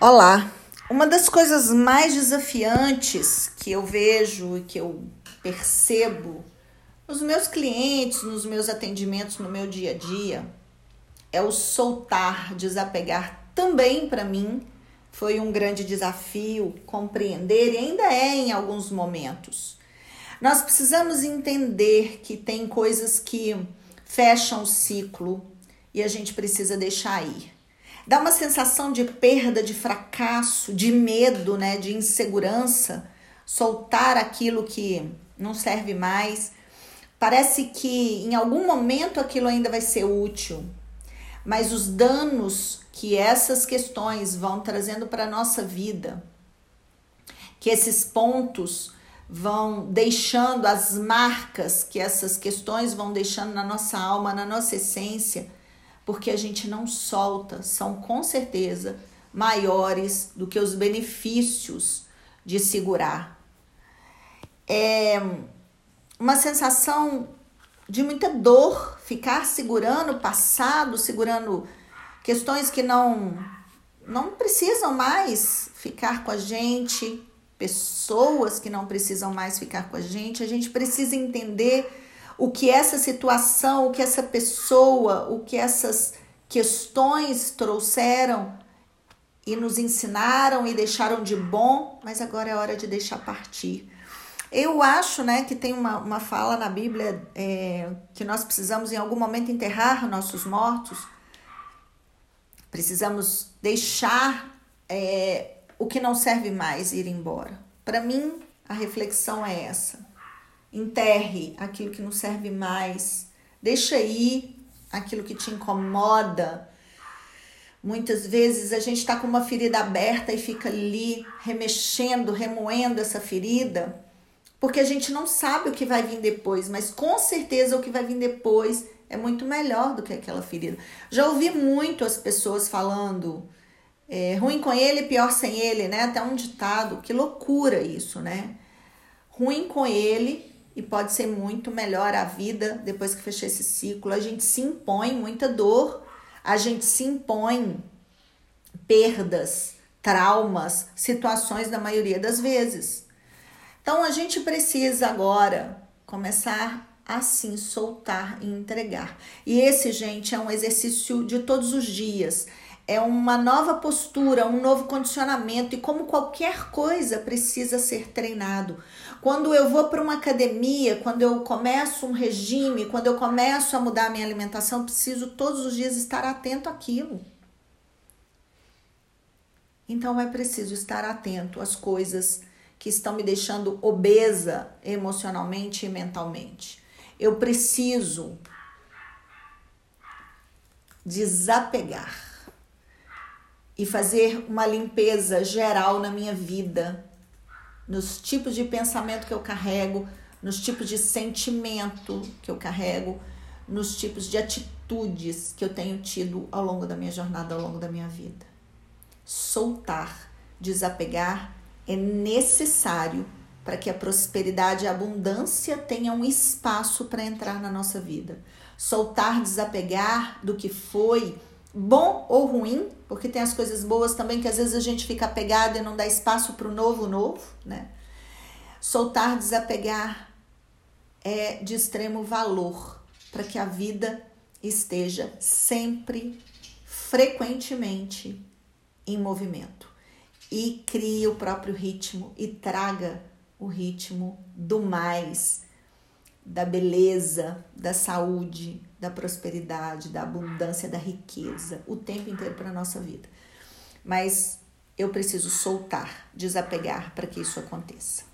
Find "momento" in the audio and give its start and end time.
38.66-39.20, 99.16-99.50